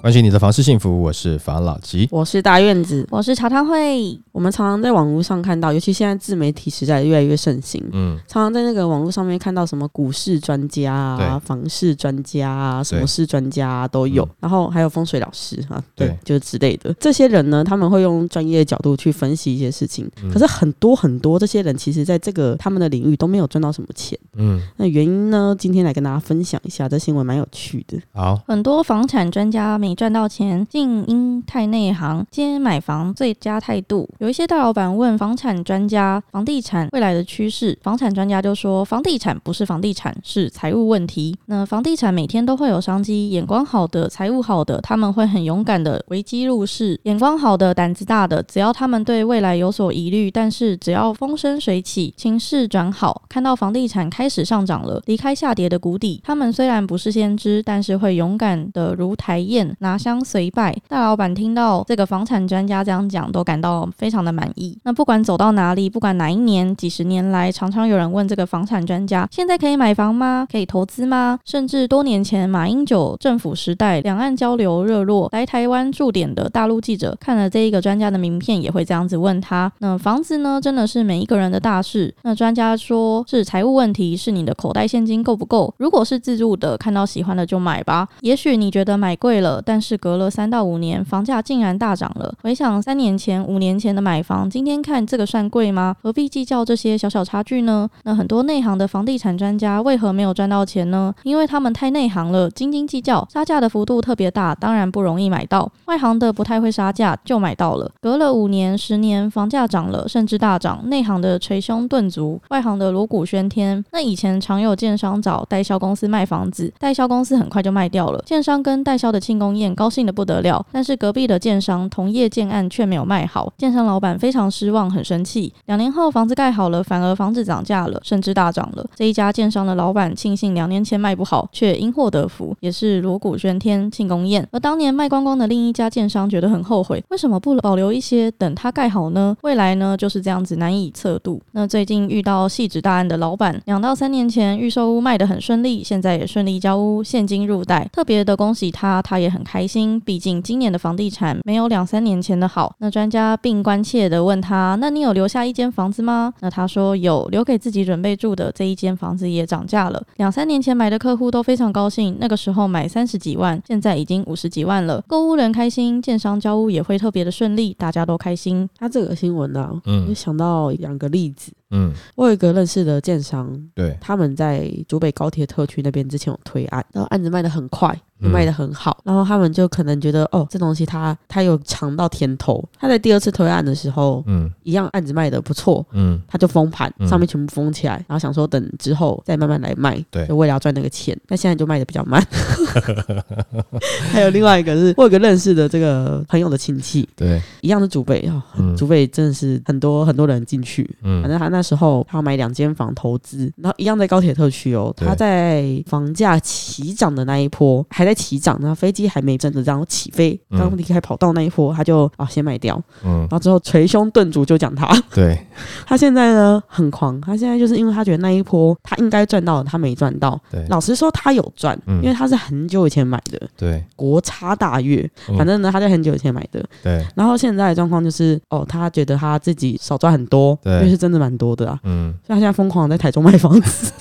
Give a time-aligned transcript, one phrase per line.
[0.00, 2.08] 关心你的房事幸福，我是房老吉。
[2.10, 3.06] 我是大院子。
[3.10, 16.94] 我是茶汤会，我们常常在网络上看到，尤其现在自媒体时代越来越盛行，嗯，常常在那个网络上面看到什么股市专家啊、房市专家啊、什么事专家啊都有嗯，然后还有风水老师啊，对对，就是之类的。
[16.94, 24.18] 这些人呢，他们会用专业的角度去分析一些事情，嗯可是很多很多这些人其实在这个他们的领域都没有赚到什么钱。
[24.36, 27.98] 嗯，那原因呢，今天来跟大家分享一下，这新闻蛮有趣的。
[28.14, 34.08] 好，很多房产专家没赚到钱，竟因太内行，皆买房最佳态度。
[34.18, 41.36] 有一些大老板问房产专家房地产未来的趋势，房产专家就说房地产不是房地产，是财务问题。
[41.46, 60.74] 那房地产每天都会有商机，眼光好的、财务好的，他们会很勇敢的危机入市；眼光好的、胆子大的，只要他们对未来有所疑虑，但是只要风生水起，情势转好，看到房地产开始上涨了，离开下跌的谷底，他们虽然不是先知，但是会勇敢的如台燕拿香随拜。
[60.88, 64.78] 大老板听到这个房产专家这样讲，都感到非常的满意。
[64.84, 70.46] 那不管走到哪里，不管哪一年、几十年来，常常有人问这个房产专家：现在可以买房吗？
[70.50, 71.38] 可以投资吗？
[71.44, 82.14] 甚至多年前马英九政府时代，两岸交流热络，来台湾驻点的大陆记者看了这一个专家的名片，也会这样子问他：那房子呢，真的是每一个人的大事。
[82.22, 85.72] 那专家说是财务问题，是你的口袋现金够不够？
[85.78, 88.06] 如果是自住的，看到喜欢的就买吧。
[88.20, 92.34] 也许你觉得买贵了，但是隔了三到五年，房价竟然大涨了。
[92.42, 95.94] 回想三年前、五年前的买房，今天看这个算贵吗？
[96.02, 97.88] 何必计较这些小小差距呢？
[98.02, 101.14] 那很多内行的房地产专家为何没有赚到钱呢？
[101.22, 105.70] 因为他们太内行了，斤斤计较，杀价的幅度特别大，当然不容易买到。
[105.84, 107.88] 外行的不太会杀价，就买到了。
[108.00, 113.84] 隔了五年、十年，房价涨了，甚至大涨，内行的捶胸顿足，外行的锣鼓喧天。
[113.92, 125.52] 那以前常有建商找代销公司卖房子，代销公司很快就卖掉了，建商跟代销的庆功宴高兴的不得了，但是隔壁的建商同业建案却没有卖好，建商老板非常失望，很生气。
[125.66, 128.84] 两年后房子盖好了，反而房子涨价了，甚至大涨了。
[128.96, 134.46] 这一家建商的老板庆幸两年前卖不好，却因祸得福，也是锣鼓喧天庆功宴。
[134.50, 139.36] 而当年卖光光的另一家建商觉得很后悔，为什么不保留一些等它盖好呢？
[139.42, 141.40] 未来呢就是这样子难以测度。
[141.52, 149.98] 那最近遇到细致大案的老板，两到三年前预售屋卖得很顺利，现在也顺利交屋，现金入袋，特别的恭喜他，他也很开心。
[149.98, 152.72] 毕竟今年的房地产没有两三年前的好。
[152.78, 160.00] 那专家并关切的问他：“那你有留下一间房子吗？”那他说有，留给自己准备住的这一间房子也涨价了。
[160.18, 165.02] 两三年前买的客户都非常高兴，那个时候买三十几万，现在已经五十几万了。
[165.08, 168.68] 购物人开心，建商交屋也会特别的顺利，大家都开心。
[168.78, 171.50] 他这个新闻呢、啊，我就嗯想到两个例子。
[171.70, 177.88] 嗯，我有一个认识的建商，对，他们在竹北高铁特区那边之前有推案，然后案子卖得很快，
[178.20, 178.30] 嗯。
[178.30, 182.62] 卖得很好，然后他们就可能觉得哦，这东西他他有尝到甜头。
[182.78, 184.50] 他在第二次推案的时候，嗯。
[184.62, 186.20] 一样案子卖得不错，嗯。
[186.28, 187.08] 他就封盘，嗯。
[187.08, 190.26] 上面全部封起来，然后想说等之后再慢慢来卖，对。
[190.26, 191.18] 就为了要赚那个钱。
[191.28, 192.22] 那现在就卖的比较慢。
[194.12, 198.76] 还有另外一个是，我有个认识的这个朋友的亲戚，对，一样是竹北哦，嗯。
[198.76, 201.22] 竹北真的是很多很多人进去，嗯。
[201.22, 204.94] 反嗯正他那时候他买两间房投资，然后一样在高铁特区哦。
[204.96, 210.58] 他在房价起涨的那一波还在起涨，然后飞机还没真的这样起飞，嗯。
[210.58, 213.20] 刚离开跑道那一波，他就啊先卖掉，嗯。
[213.20, 215.38] 然，后之后捶胸顿足就讲他，对，
[215.86, 220.40] 他现在呢很狂，他现在就是因为他觉得那一波他应该赚到了，他没赚到。
[220.50, 222.02] 对，老实说，他有赚，嗯。
[222.02, 225.36] 因为他是很久以前买的对，国差大悦，嗯。
[225.36, 230.74] 反正呢他在很久以前买的，对，然后现在的状况就是，哦，他觉得他自己少赚很多，对。
[230.74, 231.78] 因为是真的蛮多的啊。
[231.84, 233.92] 嗯，所以他现在疯狂在台中卖房子，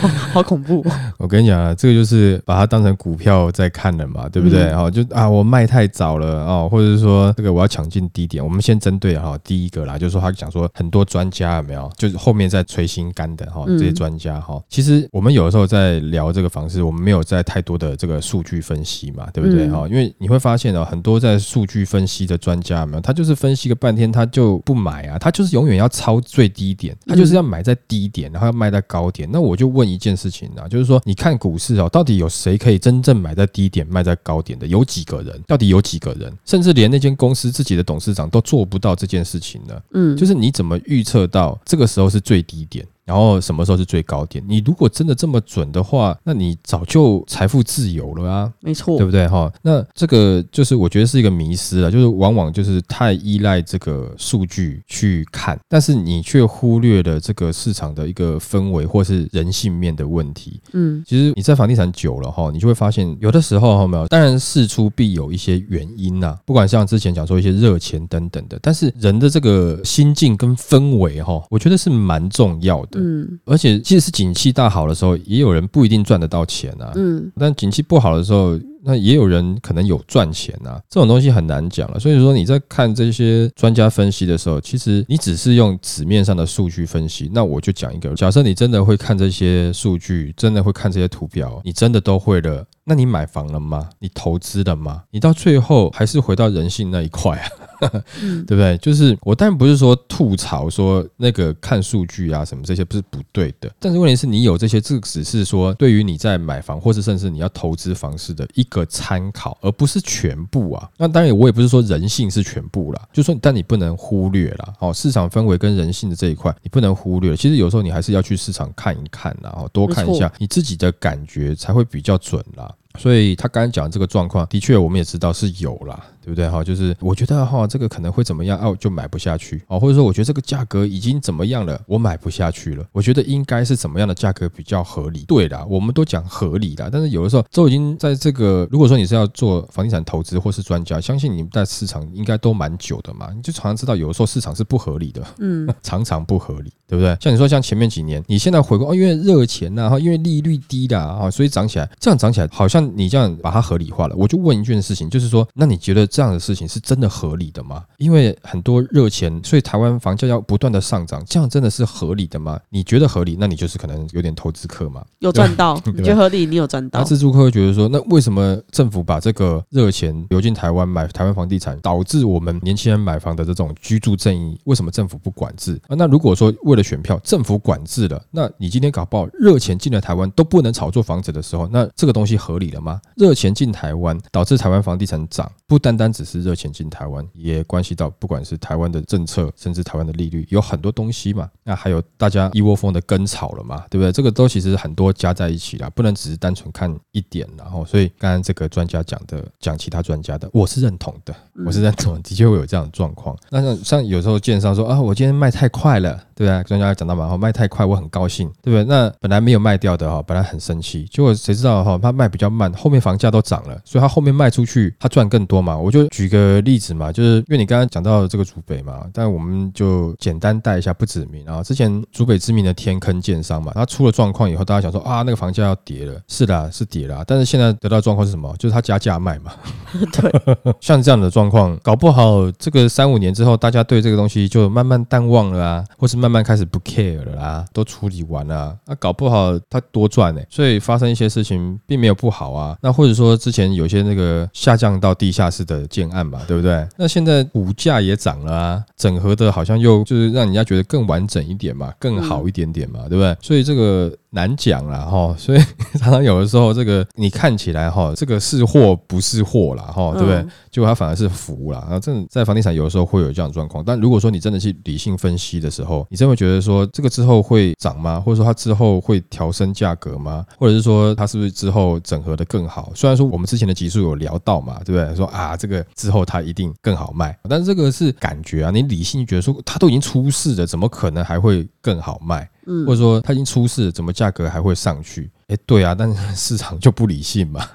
[0.00, 0.08] 好
[0.40, 0.92] 好恐怖哦。
[1.18, 4.64] 我跟你讲啊，这个就是把它当成股票在看了嘛，对不对？
[4.70, 8.42] 嗯哦，就啊，我卖太早了哦，或者是说这个我要抢进低点。
[8.42, 19.66] 我们先针对哈、第一个啦，就是说他讲说很多专家有没有，就是后面在捶心肝的哈、嗯这些专家哈、其实我们有的时候在聊这个房市，我们没有在太多的这个数据分析嘛，对不对？
[19.66, 29.26] 嗯哈、因为你会发现哦，很多在数据分析的专家有没有，他就是分析个半天，他就不买啊，他就是永远要抄最低点，他就是要买在低点，然后要卖在高点。
[29.32, 34.66] 那我就问一件事情啊，就是说你看股市哦，到底有谁可以真正买在低点卖在高点的？
[34.66, 35.42] 有几个人？
[35.46, 36.30] 到底有几个人？
[36.44, 39.80] 甚至连那间公司自己的董事长都做不到这件事情呢？
[39.94, 42.86] 嗯，就是你怎么预测到这个时候是最低点？
[43.04, 44.44] 然后什么时候是最高点？
[44.46, 49.52] 你如果真的这么准的话，那你早就财富自由了啊，没错，对不对哈？
[49.62, 60.60] 那这个就是我觉得是一个迷失了，就是往往就是太依赖这个数据去看，但是你却忽略了这个市场的一个氛围或是人性面的问题。
[60.72, 72.89] 嗯，其实你在房地产久了哈，你就会发现有的时候哈没有，当然事出必有一些原因呐，不管像之前讲说一些热钱等等的，但是人的这个心境跟氛围哈，我觉得是蛮重要的。
[72.94, 76.92] 嗯而且，即使是景气大好的时候，也有人不一定赚得到钱啊。
[76.94, 80.80] 嗯，但景气不好的时候，那也有人可能有赚钱啊。
[80.88, 82.00] 这种东西很难讲了。
[82.00, 87.30] 所以说你在看这些专家分析的时候，其实你只是用纸面上的数据分析。
[87.32, 92.64] 那我就讲一个，假设你真的会看这些数据，真的会看这些图表，你真的都会了。
[92.84, 93.88] 那你买房了吗？
[94.00, 95.04] 你投资了吗？
[95.10, 97.48] 你到最后还是回到人性那一块啊。
[98.46, 98.76] 对不对？
[98.78, 110.88] 就是我当然不是说吐槽说那个看数据啊什么这些不是不对的，但是问题是你有这些，这只是说对于你在买房或是甚至你要投资房市的一个参考，而不是全部啊。
[110.96, 114.74] 那当然我也不是说人性是全部啦，就说但你不能忽略啦。
[114.80, 117.36] 哦，市场氛围跟人性的这一块你不能忽略。
[117.36, 122.74] 其实有时候你还是要去市场看一看然后多看一下你自己的感觉才会比较准啦。
[123.00, 125.98] 所以他刚刚讲这个状况，的确我们也知道是有啦。
[126.22, 126.62] 对不对哈？
[126.62, 128.70] 就是我觉得哈，这个可能会怎么样啊？
[128.78, 132.84] 就买不下去哦，或者说我觉得这个价格已经怎么样了，我买不下去了。
[132.92, 135.24] 我觉得应该是怎么样的价格比较合理？
[135.26, 147.16] 对啦，我们都讲合理啦，但是有的时候都已经在这个，如果说你是要做房地产投资或是专家，相信你们在市场应该都蛮久的嘛，你就常常知道有的时候市场是不合理的，嗯， 常常不合理，对不对？
[147.18, 154.16] 像你说像前面几年，你现在回过哦，因为热钱呐，哈，因为利率低的啊，所以涨起来，这样涨起来好像你这样把它合理化了。
[154.16, 156.00] 我就问一件事情，就是说，那你觉得？
[156.10, 157.84] 这样的事情是真的合理的吗？
[157.98, 162.58] 因为很多热钱，所以台湾房价要不断的上涨，这样真的是合理的吗？
[162.68, 167.00] 你觉得合理，那你就是可能有点投资客嘛，有赚到，你觉得合理，你有赚到。
[167.00, 175.94] 那自助客会觉得说，那为什么政府把这个热钱流进台湾买台湾房地产，导致我们年轻人买房的这种居住正义，为什么政府不管制啊？
[175.96, 183.00] 那如果说为了选票，政府管制了，那你今天搞不好热钱进了台湾都不能炒作房子的时候，那这个东西合理了吗？
[183.16, 191.48] 热钱进台湾导致台湾房地产涨，不单单只是热钱进台湾，也关系到不管是台湾的政策，甚至台湾的利率，有很多东西嘛。
[191.64, 194.12] 那还有大家一窝蜂的跟炒了嘛，对不对？
[194.12, 197.48] 这个都其实很多加在一起啦，不能只是单纯看一点。
[197.56, 201.34] 然后，所以刚刚这个专家讲的，讲其他专家的，我是认同的，
[201.66, 203.36] 我是认同，的确会有这样的状况。
[203.50, 206.62] 那像像有时候建商说啊，我今天卖太快了，对啊？
[206.62, 208.84] 专家讲到嘛，哈，卖太快，我很高兴，对不对？
[208.84, 215.76] 那本来没有卖掉的哈，本来很生气，结果谁知道哈，他卖比较慢，后面房价都涨了，所以他后面卖出去，他赚更多嘛。
[215.76, 221.62] 我就举个例子嘛，就是因为你刚刚讲到这个竹北嘛，但我们就简单带一下，不指名啊。
[221.62, 227.22] 之前竹北知名的天坑建商嘛，他出了状况以后，大家想说啊，那个房价要跌了，是的，是跌了。
[227.26, 228.54] 但是现在得到状况是什么？
[228.58, 229.52] 就是他加价卖嘛。
[230.12, 230.32] 对，
[230.80, 238.78] 像这样的状况，搞不好这个三五年之后，大家对这个东西就慢慢淡忘了啊，或是慢慢慢开始不 care 了啦，都处理完了。
[238.86, 242.78] 那搞不好他多赚呢，所以发生一些事情并没有不好啊。
[242.80, 246.86] 那或者说之前有些那个下降到地下室的建案嘛，对不对？
[246.96, 253.36] 那现在股价也涨了啊，整合的好像又就是让人家觉得更完整一点嘛，更好一点点嘛，对不对？
[253.42, 254.14] 所以这个。
[254.30, 255.58] 难讲啦哈，所以
[255.98, 260.44] 常常有的时候，这个你看起来哈，这个是货不是货啦哈，对不对？
[260.70, 261.80] 结果它反而是福啦。
[261.82, 268.20] 然后真的在房地产有的时候会有这样的状况，但如果说你真的去理性分析的时候，你真会觉得说这个之后会涨吗？
[268.20, 270.46] 或者说它之后会调升价格吗？
[270.58, 272.92] 或者是说它是不是之后整合的更好？
[272.94, 275.16] 虽然说我们之前的集数有聊到嘛，对不对？
[275.16, 282.48] 说啊这个之后它一定更好卖，但是这个是感觉啊，你理性觉得说它都已经出事了，怎么可能还会更好卖？
[282.86, 285.30] 或者说它已经出事，怎么价格还会上去？
[285.48, 287.68] 哎，对啊，但是 市场就不理性嘛，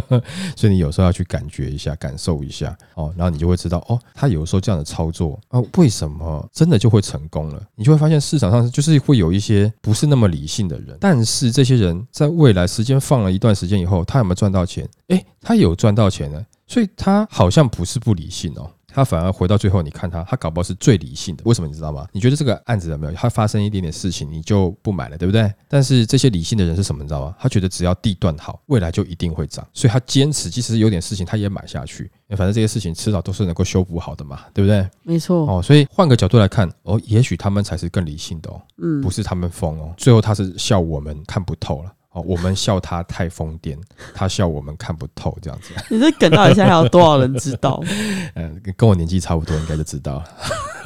[0.54, 7.62] 所以你有时候要去感觉一下、感受一下哦，然后你就会知道哦，他有时候这样的操作啊，为什么真的就会成功了？
[7.74, 14.86] 你就会发现市场上就是会有一些不是那么理性的人，但是这些人在未来时间放了一段时间以后，他有没有赚到钱？
[15.08, 18.70] 哎，他有赚到钱呢，所以他好像不是不理性哦。
[18.94, 21.42] 他反而回到最后，你看他，他搞不好是最理性的。
[21.46, 22.06] 为什么你知道吗？
[22.12, 23.12] 你觉得这个案子有没有？
[23.12, 25.52] 他发生一点点事情，你就不买了，对不对？
[25.68, 27.02] 但是这些理性的人是什么？
[27.02, 27.34] 你知道吗？
[27.38, 32.10] 他觉得只要地段好，未来就一定会涨，所以他坚持，即使有点事情，他也买下去。
[32.30, 34.88] 反正这些事情迟早都是能够修补好的嘛，对不对？
[35.02, 35.46] 没错。
[35.46, 41.92] 哦，所以换个角度来看，哦，也许他们才是更理性的哦，嗯，不是他们疯哦，最后他是笑我们看不透了。
[42.12, 43.76] 哦，我们笑他太疯癫，
[44.14, 45.72] 他笑我们看不透，这样子。
[45.88, 47.82] 你这梗到底现在还有多少人知道？
[48.36, 50.24] 嗯，跟我年纪差不多，应该就知道了。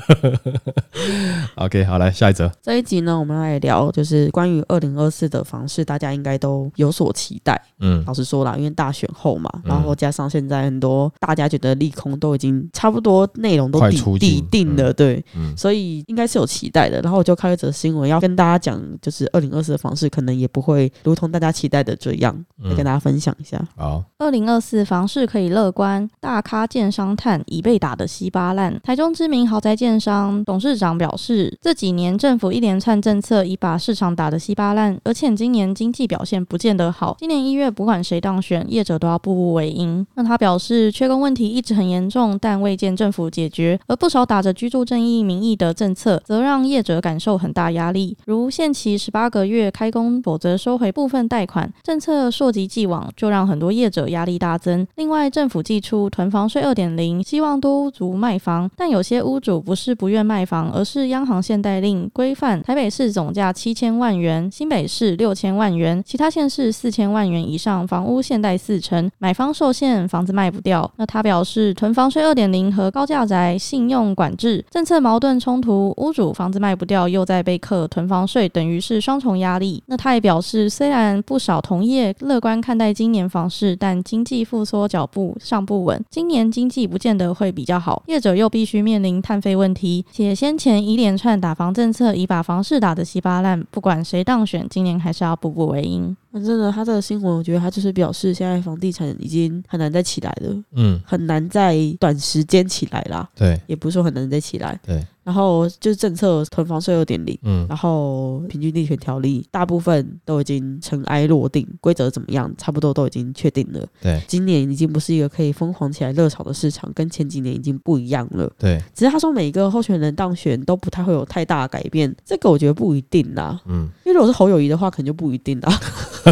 [1.56, 2.50] OK，好，来下一则。
[2.62, 7.60] 这一集呢，我们来聊就是关于二零二四的房市，大家应该都有所期待。
[7.80, 17.00] 嗯老实说啦，因为大选后嘛，嗯然后加上现在很多大家觉得利空都已经差不多内容都底底定了，对，嗯所以应该是有期待的。
[17.02, 23.62] 然后我就看一则新闻，要跟大家讲，就是二零二四的房市可能也不会如同大家期待的这样，来跟嗯，大家分享一下。
[23.76, 28.78] 好，二零二四房市可以乐观，大咖建商探已被打得稀巴烂。
[28.82, 37.16] 台中知名豪宅建商董事长表示，这几年政府一连串政策已把市场打得稀巴烂，而且今年经济表现不见得好。
[37.18, 40.06] 今年一月不管谁当选，业者都要步步为营。
[40.14, 51.72] 那他表示，缺工问题一直很严重，但未见政府解决，而不少打着居住正义名义的政策，则让业者感受很大压力，如限期十八个月开工，否则收回部分贷款。
[51.82, 54.86] 政策溯及既往，就让很多业者压力大增。
[54.96, 70.90] 另外，政府寄出囤房税二点零，希望多屋族卖房，但有些屋主不是是不愿卖房，而是央行限贷令规范，台北市总价七千万元，新北市六千万元，其他县市四千万元以上房屋限贷四成，买方受限，房子卖不掉。
[70.96, 79.80] 那他表示，囤房税二点零和高价宅信用管制政策矛盾冲突，屋主房子卖不掉，又在被课囤房税，等于是双重压力。
[79.86, 96.16] 那他也表示，虽然不少同业乐观看待今年房市，但经济复苏脚步尚不稳，今年经济不见得会比较好，业者又必须面临碳费问题，且先前一连串打房政策已把房市打得稀巴烂，不管谁当选，今年还是要步步为营。
[96.38, 104.78] 那真的，他这个新闻，我觉得他就是表示现在房地产已经很难再起来了，嗯，很难在短时间起来啦，对也不是说很难再起来。
[104.84, 107.38] 对，然后就是政策囤房税二点零。
[107.42, 113.82] 嗯然后平均地权条例大部分都已经尘埃落定，规则怎么样，差不多都已经确定了。
[114.02, 118.50] 对今年已经不是一个可以疯狂起来热炒的市场，跟前几年已经不一样了。
[118.58, 123.58] 对，只是他说每一个候选人当选都不太会有太大的改变，这个我觉得不一定啦。
[123.64, 125.72] 嗯因为如果是侯友谊的话，可能就不一定啦。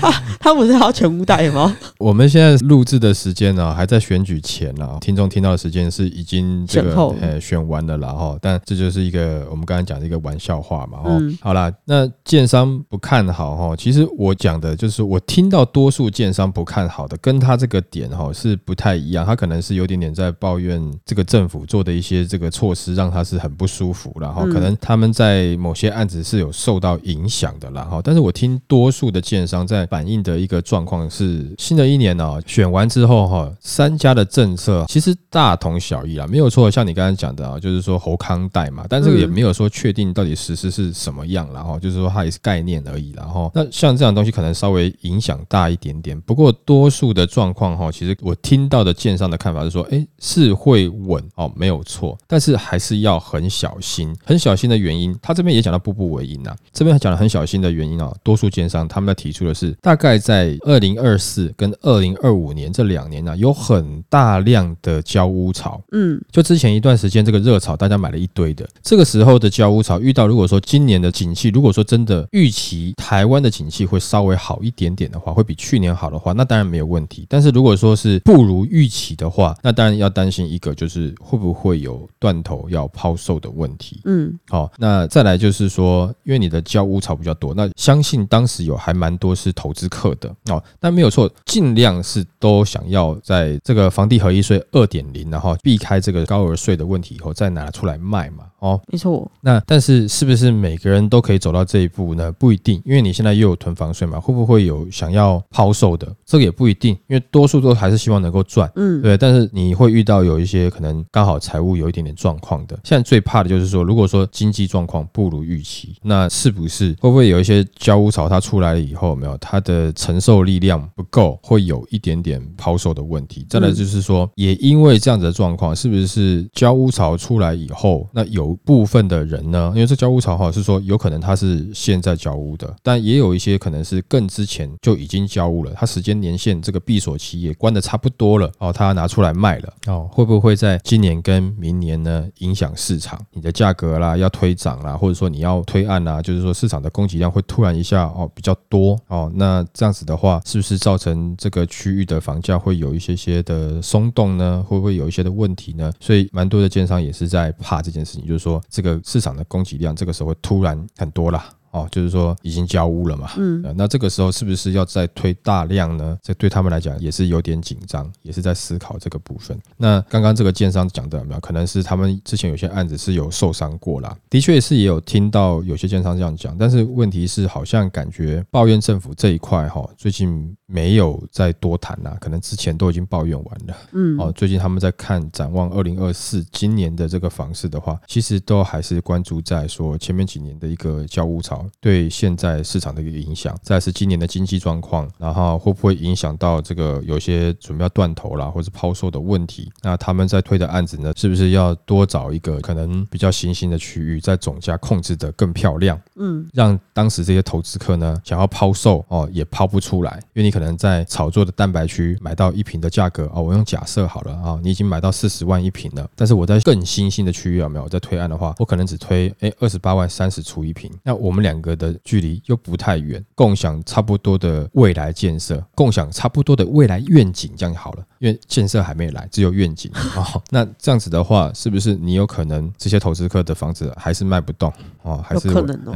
[0.00, 1.76] 他 他不是要全屋贷吗？
[1.98, 11.10] 我们现在录制的时间呢、还在选举前呢、听众听到的时间是已经这个呃选完了啦哈，但这就是一个我们刚才讲的一个玩笑话嘛哈。
[11.10, 11.38] 嗯。
[11.40, 24.50] 好啦，那建商不看好哈，其实我讲的就是我听到多数建商不看好的，跟他这个点哈是不太一样，他可能是有点点在抱怨这个政府做的一些这个措施让他是很不舒服然后嗯。
[24.50, 36.68] 可能他们在某些案子是有受到影响的啦哈，但是我听多数的建商在反映的一个状况是，新的一年呢、选完之后哈，三家的政策其实大同小异啦，没有错。
[36.70, 43.50] 像你刚才讲的啊，就是说侯康贷嘛，但这个也没有说确定到底实施是什么样，然后就是说它也是概念而已啦哈。
[43.54, 77.24] 那像这样东西可能稍微影响大一点点，不过多数的状况哈，其实我听到的建商的看法是说，哎，是会稳哦，没有错，但是还是要很小心，很小心的原因，他这边也讲到步步为营啊，这边讲了很小心的原因啊，多数奸商他们在提出的是，大概在二零二四跟二零二五年这两年呢、有很大量的交屋潮，嗯就之前一段时间这个热潮，大家买了一堆的，这个时候的交屋潮遇到，如果说今年的景气，如果说真的预期台湾的景气会稍微好一点点的话，会比去年好的话，那当然没有问题。
[77.28, 84.00] 但是如果说是不如预期的话，那当然要担心一个就是会不会有断头要抛售的问题。
[84.04, 98.44] 嗯好、那再来就是说，因为你的交屋潮比较多，那相信当时有还蛮多是投资客的哦，但没有错，尽量是都想要在这个房地合一税二点零，然后避开这个高额税的问题以后再拿出来卖嘛。
[98.60, 102.30] 哦，没错，那但是是不是每个人都可以走到这一步呢？
[102.32, 106.14] 不一定，因为你现在又有囤房税嘛，会不会有想要抛售的？
[106.24, 108.70] 这个也不一定，因为多数都还是希望能够赚。
[108.76, 112.78] 嗯对，但是你会遇到有一些可能刚好财务有一点点状况的。
[112.84, 123.46] 现在最怕的就是说，如果说经济状况不如预期，那是不是会不会有一些交屋潮它出来了以后，有没有它的承受力量不够，会有一点点抛售的问题？
[123.48, 129.72] 再来就是说，也因为这样子的状况，是不是交屋潮出来以后，那有部分的人呢？
[129.74, 143.20] 因为这交屋潮哈是说有可能他是现在交屋的，但也有一些可能是更之前就已经交屋了，他时间年限这个闭锁期也关的差不多了哦，他拿出来卖了哦，会不会在今年跟明年呢影响市场？
[143.32, 154.64] 你的价格啦要推涨啦，或者说你要推案啦，就是说市场的供给量会突然一下哦比较多哦，那这样子的话，是不是造成这个区域的房价会有一些些的松动呢？
[154.66, 155.92] 会不会有一些的问题呢？
[156.00, 161.48] 所以蛮多的建商也是在怕这件事情，就是说这个市场的供给量这个时候会突然很多啦。
[161.72, 163.30] 哦，就是说已经交屋了嘛。
[163.36, 166.18] 嗯呃那这个时候是不是要再推大量呢？
[166.20, 169.56] 这对他们来讲也是有点紧张，也是在思考这个部分。
[169.76, 174.16] 那刚刚这个建商讲的有没有可能是他们之前有些案子是有受伤过啦？
[174.28, 183.76] 的确是也有听到有些建商这样讲，但是问题是好像感觉抱怨政府这一块哈，最近没有再多谈啦，可能之前都已经抱怨完了。
[183.92, 199.70] 嗯哦，最近他们在看展望二零二四今年的这个房市的话，其实都还是关注在说前面几年的一个交屋潮对现在市场的一个影响，再是今年的经济状况，然后会不会影响到这个有些准备要断头啦，或者抛售的问题？
[199.82, 206.00] 那他们在推的案子呢，是不是要多找一个可能比较新兴的区域，在总价控制的更漂亮？
[206.16, 230.42] 嗯让当时这些投资客呢想要抛售哦，也抛不出来，因为你可能在炒作的蛋白区买到一瓶的价格哦，我用假设好了啊、你已经买到四十万一瓶了，但是我在更新兴的区域有没有在推案的话，我可能只推哎二十八万三十出一瓶，那我们两个的距离又不太远，共享差不多的未来建设，共享差不多的未来愿景，这样好了，因为建设还没来，只有愿景哦。
[230.50, 235.24] 那这样子的话，是不是你有可能这些投资客的房子还是卖不动哦？
[235.26, 235.50] 还是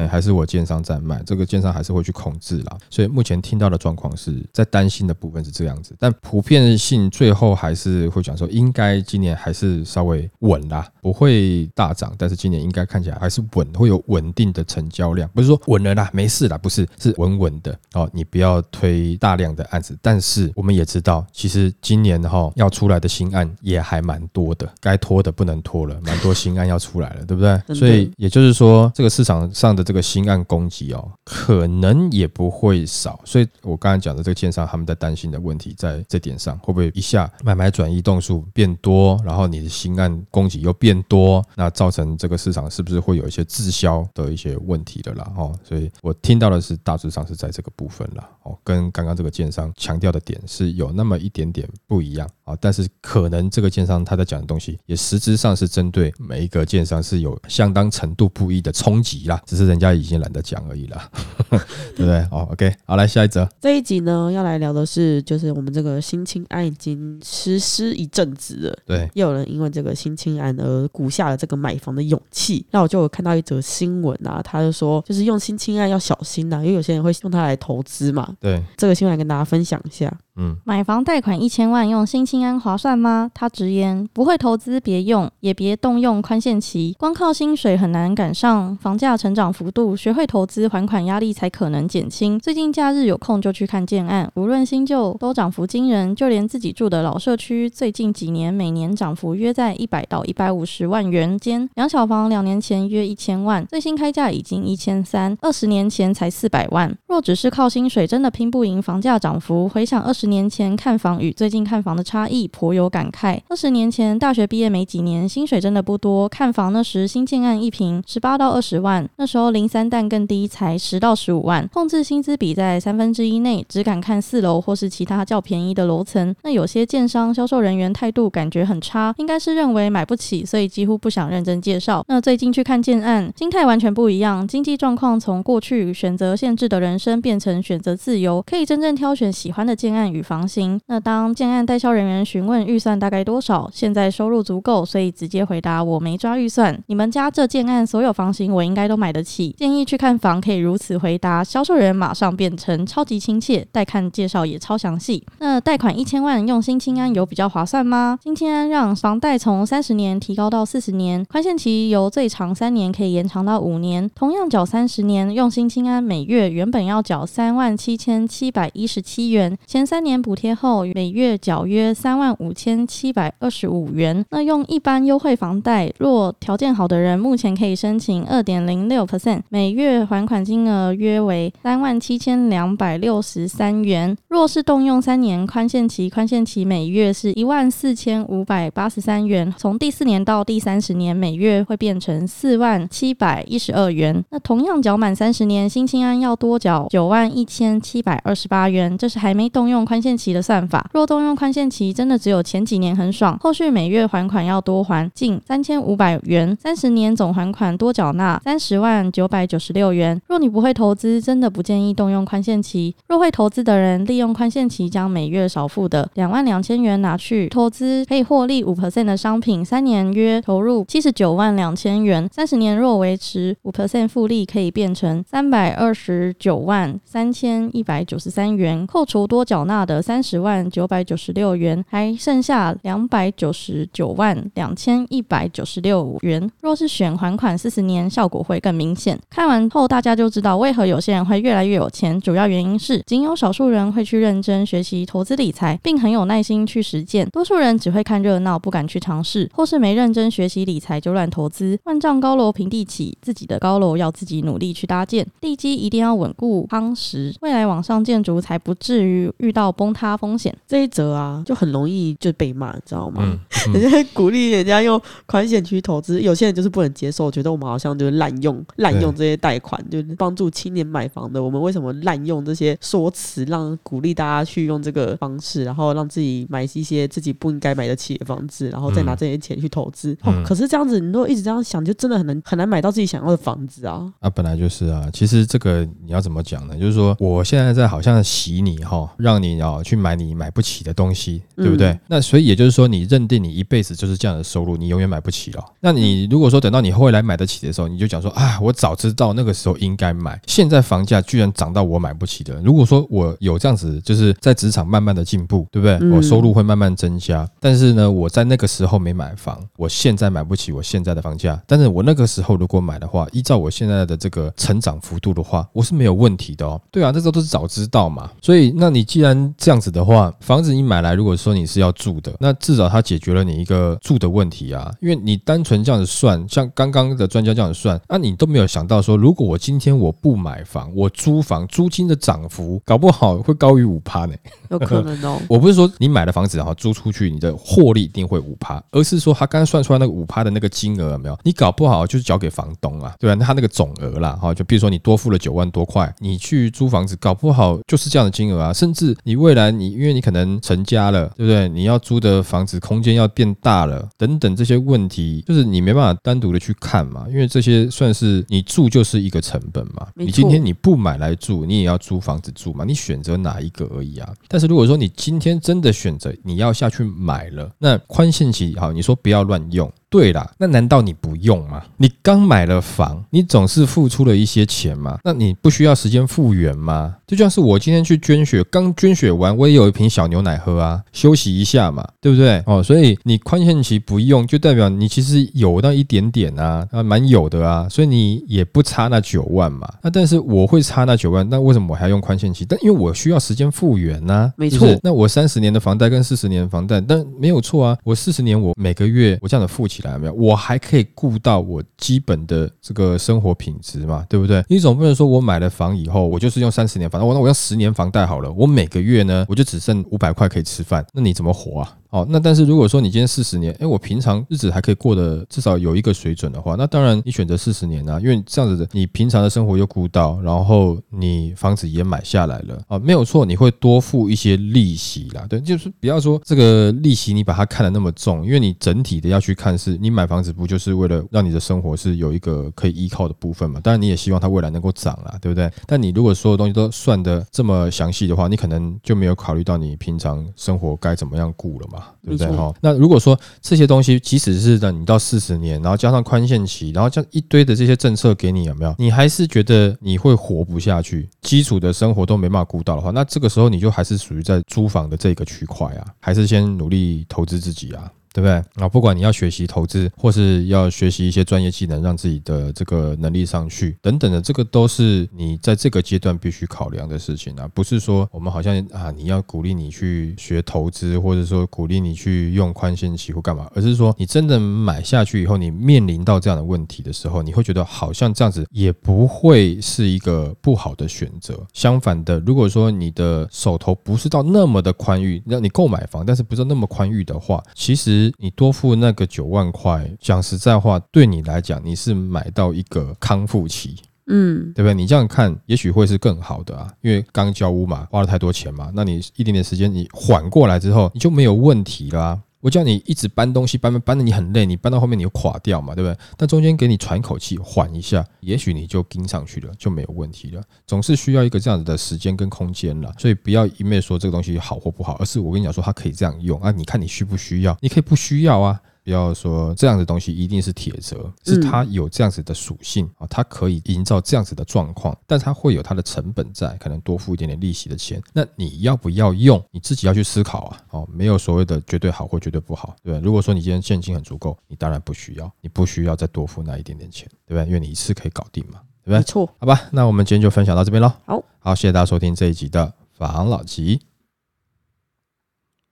[0.08, 2.76] 还是我建商在卖，这个建商还是会去控制啦。
[2.90, 18.08] 所以目前听到的状况是在担心的部分是这样子，但普遍性最后还是会讲说，应该今年还是稍微稳啦，不会大涨，但是今年应该看起来还是稳，会有稳定的成交量，不是说稳了啦，没事啦，不是，是稳稳的哦。
[18.12, 27.60] 你不要推大量的案子，但是我们也知道，其实今年哈、要出来的新案也还蛮多的，该拖的不能拖了，蛮多新案要出来了，对不对？
[27.74, 33.20] 所以也就是说，这个市场上的这个新案供给哦，可能也不会少。
[33.24, 45.32] 所以我刚才讲的这个建商他们在担心的问题，在这点上会不会一下买卖转移动数变多，然后你的新案供给又变多，那造成这个市场是不是会有一些滞销的一些问题的啦？
[45.34, 48.28] 哦，所以我听到的是大致上是在这个部分啦。
[48.42, 61.10] 哦，跟刚刚这个建商强调的点是有那么一点点不一样啊，但是可能这个建商他在讲的东西，也实质上是针对每一个建商是有相当程度不一的冲击啦，只是人家已经懒得讲而已啦，
[61.48, 61.58] 对
[61.96, 62.18] 不对？
[62.30, 68.78] 哦，OK，好，来下一则，这一集呢要来聊的是，就是我们这个新青案已经实施一阵子了。
[68.84, 72.66] 对，又有人因为这个新青案而鼓下了这个买房的勇气。
[72.70, 78.34] 那我就有看到一则新闻啊，他就说，就是用新青案要小心呐、因为有些人会用它来投资嘛。
[78.40, 80.12] 对，这个新闻来跟大家分享一下。
[80.36, 83.30] 嗯，买房贷款一千万用新青安划算吗？
[83.32, 92.38] 他直言不会投资别用，也别动用宽限期，光靠薪水很难赶上房价成长幅度，学会投资还款压力才可能减轻。
[92.40, 101.68] 最近假日有空就去看建案，无论新旧都涨幅惊人，就连自己住的老社区，最近几年每年涨幅约在一百到一百五十万元间。
[101.74, 106.92] 两小房两年前约一千万，最新开价已经一千三，二十年前才四百万。
[107.06, 109.68] 若只是靠薪水，真的拼不赢房价涨幅。
[109.68, 113.38] 回想二十十年前看房与最近看房的差异，颇有感慨。
[113.50, 126.34] 二十年前大学毕业没几年，薪水真的不多，看房那时新建案一平十八到二十万，那时候零三蛋更低，才十到十五万，控制薪资比在三分之一内，只敢看四楼或是其他较便宜的楼层。
[126.42, 132.02] 那有些建商销售人员态度感觉很差，应该是认为买不起，所以几乎不想认真介绍。
[132.08, 140.80] 那最近去看建案，心态完全不一样，经济状况从过去选择限制的人生变成选择自由，可以真正挑选喜欢的建案与房型。
[140.86, 146.80] 那当建案代销人员询问预算大概多少，现在收入足够，所以直接回答我没抓预算。
[146.86, 155.24] 你们家这建案所有房型我应该都买得起，建议去看房可以如此回答，销售人员马上变成超级亲切，带看介绍也超详细。
[155.40, 158.18] 那贷款一千万用新青安有比较划算吗？
[158.22, 174.24] 新青安让房贷从三十年提高到四十年，宽限期由最长三年可以延长到五年，同样缴三十年，用新青安每月原本要缴三万七千七百一十七元，前三年补贴后每月缴约三万五千七百二十五元。
[174.30, 184.16] 那用一般优惠房贷，若条件好的人，目前可以申请二点零六 percent，每月还款金额约为三万七千两百六十三元。
[184.28, 194.22] 若是动用三年宽限期，宽限期每月是一万四千五百八十三元，从第四年到第三十年，每月会变成四万七百一十二元。
[194.30, 200.84] 那同样缴满三十年，新青安要多缴九万一千七百二十八元，这是还没动用宽宽限期的算法。
[200.92, 210.20] 若动用宽限期，真的只有前几年很爽，后续每月还款要多还近三千五百元，三十年总还款多缴纳三十万九百九十六元。
[210.26, 212.92] 若你不会投资，真的不建议动用宽限期。
[213.06, 236.50] 若会投资的人，利用宽限期将每月少付的两万两千元拿去投资，可以获利五 percent 的商品，三年约投入七十九万两千元，三十年若维持五 percent 复利，可以变成三百二十九万三千一百九十三元，扣除多缴纳的三十万九百九十六元，还剩下两百九十九万两千一百九十六元。
[236.60, 239.18] 若是选还款四十年，效果会更明显。
[239.30, 251.78] 看完后大家就知道为何有些人会越来越有钱，主要原因是仅有少数人会去认真学习投资理财，并很有耐心去实践，多数人只会看热闹，不敢去尝试，或是没认真学习理财就乱投资。
[251.84, 260.56] 万丈高楼平地起，自己的高楼要自己努力去搭建，地基一定要稳固夯实，未来往上建筑才不至于遇到崩塌风险。
[260.66, 263.22] 这一则啊，就很容易就被骂，你知道吗？
[263.24, 263.38] 嗯，
[263.74, 271.42] 人家鼓励人家用宽限去投资，有些人就是不能接受，觉得我们好像就是滥用滥用这些贷款，就是帮助青年买房的。
[271.42, 280.16] 我们为什么滥用这些说辞，让鼓励大家去用这个方式，然后让自己买一些自己不应该买得起的房子，然后再拿这些钱去投资？
[280.44, 284.12] 可是这样子，你如果一直这样想，就真的很难很难买到自己想要的房子啊。
[284.20, 285.08] 啊，本来就是啊。
[285.12, 286.76] 其实这个你要怎么讲呢？
[286.76, 291.88] 就是说，我现在在好像洗你哈，让你哦去买你买不起的东西，对不对？
[291.90, 295.64] 嗯那所以也就是说，你认定你一辈子就是这样的收入，你永远买不起了。
[295.80, 302.60] 那你如果说等到你后来买得起的时候，你就讲说啊，我早知道那个时候应该买，现在房价居然涨到我买不起的。
[302.62, 305.94] 如果说我有这样子，就是在职场慢慢的进步，对不对？
[306.00, 316.80] 嗯我收入会慢慢增加，但是呢，我在那个时候没买房，我现在买不起我现在的房价，但是我那个时候如果买的话，依照我现在的这个成长幅度的话，我是没有问题的哦。
[316.90, 318.30] 对啊，这时候都是早知道嘛。
[318.40, 324.92] 所以，那你既然这样子的话，房子你买来，如果说你是要住的，那至少它解决了你一个住的问题啊。
[325.00, 334.34] 因为你单纯这样子算，像刚刚的专家这样子算，那、你都没有想到说，如果我今天我不买房，我租房，租金的涨幅搞不好会高于五趴呢。
[334.70, 335.40] 有可能哦。
[335.48, 341.38] 我不是说你买了房子然后租出去，你的获利一定会五趴，而是说他刚刚算出来那个五趴的那个金额有没有？
[341.42, 348.72] 你搞不好就是交给房东啊，对吧、那他那个总额啦，哈，就比如说你多付了九万多块，你去租房子，搞不好就是这样的金额啊。
[348.72, 351.68] 甚至你未来你因为你可能成家了，对不对？
[351.68, 360.08] 你要租的房子空间要变大了，等等这些问题，就是你没办法单独的去看嘛，因为这些算是你住就是一个成本嘛。
[360.14, 364.32] 你今天你不买来住，你也要租房子住嘛，你选择哪一个而已啊。
[364.48, 369.90] 但是如果说你今天真的选择你要下去买了，那宽限期好，你说不要乱用。
[370.14, 371.82] 对啦，那难道你不用吗？
[371.96, 377.16] 你刚买了房，你总是付出了一些钱嘛，那你不需要时间复原吗？
[377.26, 382.62] 就像是我今天去捐血，刚捐血完，我也有一瓶小牛奶喝啊，休息一下嘛，对不对？
[382.64, 389.92] 哦，所以你宽限期不用，就代表你其实有那一点点啊，啊，蛮有的啊，所以你也不差那九万嘛。
[390.00, 392.64] 那但是我会差那九万，那为什么我还要用宽限期？
[392.64, 397.98] 但因为我需要时间复原呐、没错那我三十年的房贷跟四十年的房贷，但没有错啊。
[398.04, 400.32] 我四十年，我每个月我这样的付起来有没有？
[400.34, 404.64] 我还可以顾到我基本的这个生活品质嘛，对不对？
[404.68, 411.96] 你总不能说我买了房以后，我就是用三十年房，我那我用十年房贷好了，我每个月呢，我就只剩五百块可以吃饭，那你怎么活啊？
[412.14, 433.80] 哦，那但是如果说你今天四十年，哎，我平常日子还可以过得至少有一个水准的话，那当然你选择四十年啊，因为这样子的你平常的生活又顾到，然后你房子也买下来了啊，没有错，你会多付一些利息啦，对，就是不要说这个利息你把它看得那么重，因为你整体的要去看是，你买房子不就是为了让你的生活是有一个可以依靠的部分嘛？
[433.80, 435.68] 当然你也希望它未来能够涨啦，对不对？
[435.84, 442.03] 但你如果所有东西都算得这么详细的话，你可能就没有考虑到你平常生活该怎么样顾了嘛。
[442.22, 442.72] 对不对哈？
[442.80, 448.94] 那如果说这些东西，即使是等你到四十年，然后加上宽限期，然后这样一堆的这些政策给你，有没有？
[448.98, 458.10] 你还是觉得你会活不下去，基础的生活都没办法顾到的话，那这个时候你就还是属于在租房的这个区块啊，还是先努力投资自己啊。
[458.34, 458.88] 对不对啊？
[458.88, 467.68] 不管你要学习投资，或是要学习一些专业技能，让自己的这个能力上去，等等的，这个都是你在这个阶段必须考量的事情啊。
[467.72, 481.64] 不是说我们好像啊，你要鼓励你去学投资，或者说鼓励你去用宽限期或干嘛，而是说你真的买下去以后，你面临到这样的问题的时候，你会觉得好像这样子也不会是一个不好的选择。
[481.72, 493.96] 相反的，如果说你的手头不是到那么的宽裕，让你购买房，但是不是那么宽裕的话，其实你多付那个九万块，讲实在话，对你来讲，你是买到一个康复期。
[494.26, 494.94] 嗯，对不对？
[494.94, 506.18] 你这样看，也许会是更好的啊，因为刚交屋嘛，花了太多钱嘛，那你一点点时间你缓过来之后，你就没有问题啦、我叫你一直搬东西，搬搬搬的你很累，你搬到后面你又垮掉嘛，对不对？
[506.34, 510.62] 但中间给你喘口气，缓一下，也许你就跟上去了，就没有问题了。
[510.86, 517.76] 总是需要一个这样子的时间跟空间了，所以不要一昧说这个东西好或不好，而是我跟你讲说它可以这样用啊，你看你需不需要？
[517.82, 518.80] 你可以不需要啊。
[519.04, 528.22] 不要说这样的东西一定是铁则，是它有这样子的属性啊，它可以营造这样子的状况，但它会有它的成本在，可能多付一点点利息的钱。
[528.32, 529.62] 那你要不要用？
[529.70, 530.80] 你自己要去思考啊。
[530.90, 533.22] 哦，没有所谓的绝对好或绝对不好，对不对？
[533.22, 537.66] 如果说你今天现金很足够，你当然不需要，你不需要再多付那一点点钱，对不对？
[537.66, 539.18] 因为你一次可以搞定嘛，对不对？
[539.18, 539.46] 没错。
[539.58, 541.12] 好吧，那我们今天就分享到这边喽。
[541.26, 544.00] 好，好，谢谢大家收听这一集的房老吉。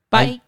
[0.09, 0.40] 拜。